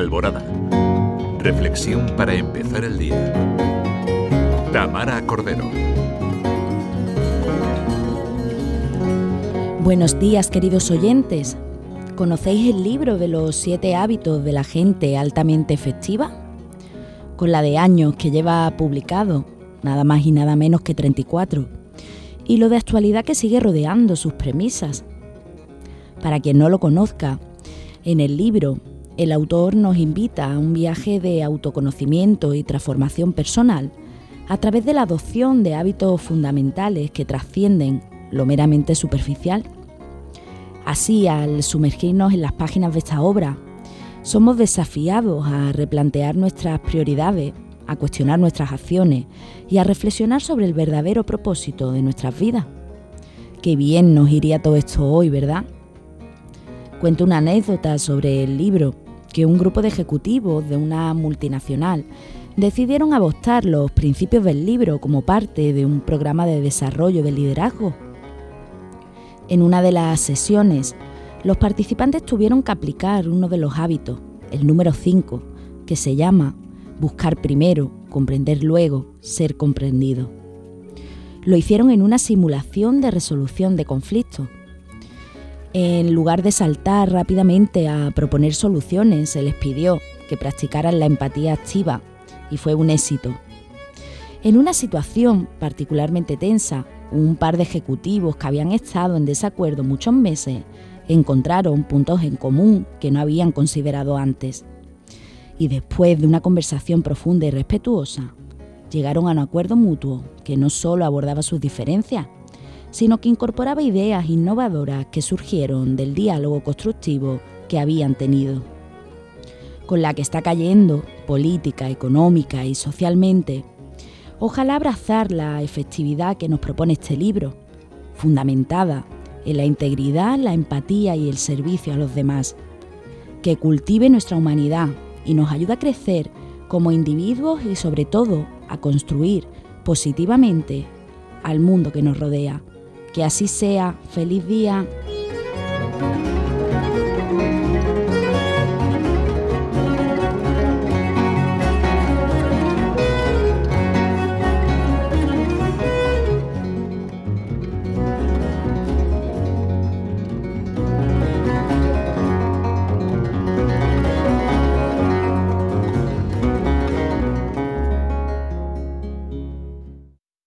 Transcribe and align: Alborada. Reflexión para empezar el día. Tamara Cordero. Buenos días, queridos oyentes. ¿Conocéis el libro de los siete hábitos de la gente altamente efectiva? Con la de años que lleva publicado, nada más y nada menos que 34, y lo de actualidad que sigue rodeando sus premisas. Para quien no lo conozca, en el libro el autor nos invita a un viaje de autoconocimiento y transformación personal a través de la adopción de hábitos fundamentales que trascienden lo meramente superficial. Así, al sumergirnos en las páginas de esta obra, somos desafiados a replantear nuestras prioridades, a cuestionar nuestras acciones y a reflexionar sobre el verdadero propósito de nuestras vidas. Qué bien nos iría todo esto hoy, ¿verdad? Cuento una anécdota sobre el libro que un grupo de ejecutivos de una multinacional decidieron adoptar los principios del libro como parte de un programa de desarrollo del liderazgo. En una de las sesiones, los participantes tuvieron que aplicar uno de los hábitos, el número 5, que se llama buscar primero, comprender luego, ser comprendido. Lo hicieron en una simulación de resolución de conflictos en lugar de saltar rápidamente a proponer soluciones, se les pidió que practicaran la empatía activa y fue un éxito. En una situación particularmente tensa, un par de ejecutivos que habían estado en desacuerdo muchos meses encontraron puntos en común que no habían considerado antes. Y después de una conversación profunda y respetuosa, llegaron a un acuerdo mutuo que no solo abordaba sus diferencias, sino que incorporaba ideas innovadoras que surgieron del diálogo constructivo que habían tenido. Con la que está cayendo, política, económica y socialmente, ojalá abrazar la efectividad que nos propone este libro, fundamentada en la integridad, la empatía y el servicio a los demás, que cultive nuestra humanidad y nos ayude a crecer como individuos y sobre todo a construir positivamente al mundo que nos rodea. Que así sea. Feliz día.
Alborada. 0.00 0.42
Reflexión 1.40 2.06
para 2.16 2.34
empezar 2.34 2.84
el 2.84 2.98
día. 2.98 3.34
Tamara 4.72 5.20
Cordero. 5.26 5.70
Buenos 9.80 10.18
días, 10.18 10.48
queridos 10.48 10.90
oyentes. 10.90 11.58
¿Conocéis 12.16 12.74
el 12.74 12.82
libro 12.82 13.18
de 13.18 13.28
los 13.28 13.56
siete 13.56 13.94
hábitos 13.94 14.42
de 14.42 14.52
la 14.52 14.64
gente 14.64 15.18
altamente 15.18 15.74
efectiva? 15.74 16.30
Con 17.36 17.52
la 17.52 17.60
de 17.60 17.76
años 17.76 18.16
que 18.16 18.30
lleva 18.30 18.74
publicado, 18.78 19.44
nada 19.82 20.04
más 20.04 20.24
y 20.24 20.32
nada 20.32 20.56
menos 20.56 20.80
que 20.80 20.94
34, 20.94 21.68
y 22.46 22.56
lo 22.56 22.70
de 22.70 22.76
actualidad 22.76 23.24
que 23.24 23.34
sigue 23.34 23.60
rodeando 23.60 24.16
sus 24.16 24.32
premisas. 24.32 25.04
Para 26.22 26.40
quien 26.40 26.56
no 26.56 26.70
lo 26.70 26.80
conozca, 26.80 27.38
en 28.02 28.20
el 28.20 28.38
libro 28.38 28.78
el 29.16 29.32
autor 29.32 29.74
nos 29.74 29.96
invita 29.96 30.52
a 30.52 30.58
un 30.58 30.72
viaje 30.72 31.20
de 31.20 31.42
autoconocimiento 31.42 32.54
y 32.54 32.62
transformación 32.62 33.32
personal 33.32 33.92
a 34.48 34.56
través 34.56 34.84
de 34.84 34.94
la 34.94 35.02
adopción 35.02 35.62
de 35.62 35.74
hábitos 35.74 36.20
fundamentales 36.22 37.10
que 37.10 37.24
trascienden 37.24 38.02
lo 38.30 38.46
meramente 38.46 38.94
superficial. 38.94 39.62
Así, 40.84 41.28
al 41.28 41.62
sumergirnos 41.62 42.32
en 42.32 42.40
las 42.40 42.52
páginas 42.52 42.92
de 42.92 42.98
esta 43.00 43.20
obra, 43.20 43.58
somos 44.22 44.56
desafiados 44.56 45.46
a 45.46 45.72
replantear 45.72 46.36
nuestras 46.36 46.80
prioridades, 46.80 47.52
a 47.86 47.96
cuestionar 47.96 48.38
nuestras 48.38 48.72
acciones 48.72 49.26
y 49.68 49.78
a 49.78 49.84
reflexionar 49.84 50.40
sobre 50.40 50.66
el 50.66 50.74
verdadero 50.74 51.24
propósito 51.24 51.92
de 51.92 52.02
nuestras 52.02 52.38
vidas. 52.38 52.66
Qué 53.62 53.76
bien 53.76 54.14
nos 54.14 54.30
iría 54.30 54.62
todo 54.62 54.76
esto 54.76 55.04
hoy, 55.04 55.28
¿verdad? 55.28 55.64
Cuento 57.00 57.24
una 57.24 57.38
anécdota 57.38 57.98
sobre 57.98 58.42
el 58.42 58.58
libro 58.58 58.94
que 59.32 59.46
un 59.46 59.58
grupo 59.58 59.82
de 59.82 59.88
ejecutivos 59.88 60.68
de 60.68 60.76
una 60.76 61.14
multinacional 61.14 62.04
decidieron 62.56 63.14
adoptar 63.14 63.64
los 63.64 63.90
principios 63.90 64.44
del 64.44 64.66
libro 64.66 65.00
como 65.00 65.22
parte 65.22 65.72
de 65.72 65.86
un 65.86 66.00
programa 66.00 66.46
de 66.46 66.60
desarrollo 66.60 67.22
del 67.22 67.36
liderazgo. 67.36 67.94
En 69.48 69.62
una 69.62 69.82
de 69.82 69.92
las 69.92 70.20
sesiones, 70.20 70.94
los 71.42 71.56
participantes 71.56 72.24
tuvieron 72.24 72.62
que 72.62 72.72
aplicar 72.72 73.28
uno 73.28 73.48
de 73.48 73.56
los 73.56 73.78
hábitos, 73.78 74.20
el 74.50 74.66
número 74.66 74.92
5, 74.92 75.42
que 75.86 75.96
se 75.96 76.16
llama 76.16 76.54
buscar 77.00 77.40
primero, 77.40 77.90
comprender 78.10 78.62
luego, 78.62 79.14
ser 79.20 79.56
comprendido. 79.56 80.30
Lo 81.42 81.56
hicieron 81.56 81.90
en 81.90 82.02
una 82.02 82.18
simulación 82.18 83.00
de 83.00 83.10
resolución 83.10 83.76
de 83.76 83.86
conflictos 83.86 84.48
en 85.72 86.14
lugar 86.14 86.42
de 86.42 86.52
saltar 86.52 87.12
rápidamente 87.12 87.88
a 87.88 88.10
proponer 88.10 88.54
soluciones, 88.54 89.30
se 89.30 89.42
les 89.42 89.54
pidió 89.54 90.00
que 90.28 90.36
practicaran 90.36 90.98
la 90.98 91.06
empatía 91.06 91.52
activa 91.52 92.02
y 92.50 92.56
fue 92.56 92.74
un 92.74 92.90
éxito. 92.90 93.36
En 94.42 94.56
una 94.56 94.72
situación 94.72 95.48
particularmente 95.58 96.36
tensa, 96.36 96.86
un 97.12 97.36
par 97.36 97.56
de 97.56 97.62
ejecutivos 97.62 98.36
que 98.36 98.46
habían 98.46 98.72
estado 98.72 99.16
en 99.16 99.26
desacuerdo 99.26 99.84
muchos 99.84 100.14
meses 100.14 100.62
encontraron 101.08 101.84
puntos 101.84 102.22
en 102.22 102.36
común 102.36 102.86
que 103.00 103.10
no 103.10 103.20
habían 103.20 103.52
considerado 103.52 104.16
antes. 104.16 104.64
Y 105.58 105.68
después 105.68 106.18
de 106.20 106.26
una 106.26 106.40
conversación 106.40 107.02
profunda 107.02 107.46
y 107.46 107.50
respetuosa, 107.50 108.34
llegaron 108.90 109.28
a 109.28 109.32
un 109.32 109.38
acuerdo 109.38 109.76
mutuo 109.76 110.24
que 110.44 110.56
no 110.56 110.70
solo 110.70 111.04
abordaba 111.04 111.42
sus 111.42 111.60
diferencias, 111.60 112.26
sino 112.90 113.20
que 113.20 113.28
incorporaba 113.28 113.82
ideas 113.82 114.28
innovadoras 114.28 115.06
que 115.06 115.22
surgieron 115.22 115.96
del 115.96 116.14
diálogo 116.14 116.62
constructivo 116.62 117.40
que 117.68 117.78
habían 117.78 118.14
tenido. 118.14 118.62
Con 119.86 120.02
la 120.02 120.14
que 120.14 120.22
está 120.22 120.42
cayendo, 120.42 121.04
política, 121.26 121.88
económica 121.88 122.64
y 122.64 122.74
socialmente, 122.74 123.64
ojalá 124.38 124.76
abrazar 124.76 125.32
la 125.32 125.62
efectividad 125.62 126.36
que 126.36 126.48
nos 126.48 126.60
propone 126.60 126.94
este 126.94 127.16
libro, 127.16 127.54
fundamentada 128.14 129.04
en 129.44 129.56
la 129.56 129.64
integridad, 129.64 130.38
la 130.38 130.52
empatía 130.52 131.16
y 131.16 131.28
el 131.28 131.38
servicio 131.38 131.92
a 131.92 131.96
los 131.96 132.14
demás, 132.14 132.56
que 133.42 133.56
cultive 133.56 134.10
nuestra 134.10 134.36
humanidad 134.36 134.88
y 135.24 135.34
nos 135.34 135.50
ayude 135.50 135.74
a 135.74 135.78
crecer 135.78 136.30
como 136.68 136.92
individuos 136.92 137.64
y 137.64 137.74
sobre 137.74 138.04
todo 138.04 138.46
a 138.68 138.78
construir 138.78 139.46
positivamente 139.84 140.86
al 141.42 141.58
mundo 141.58 141.90
que 141.90 142.02
nos 142.02 142.18
rodea. 142.18 142.62
Que 143.12 143.24
así 143.24 143.48
sea. 143.48 143.96
Feliz 144.10 144.46
día. 144.46 144.86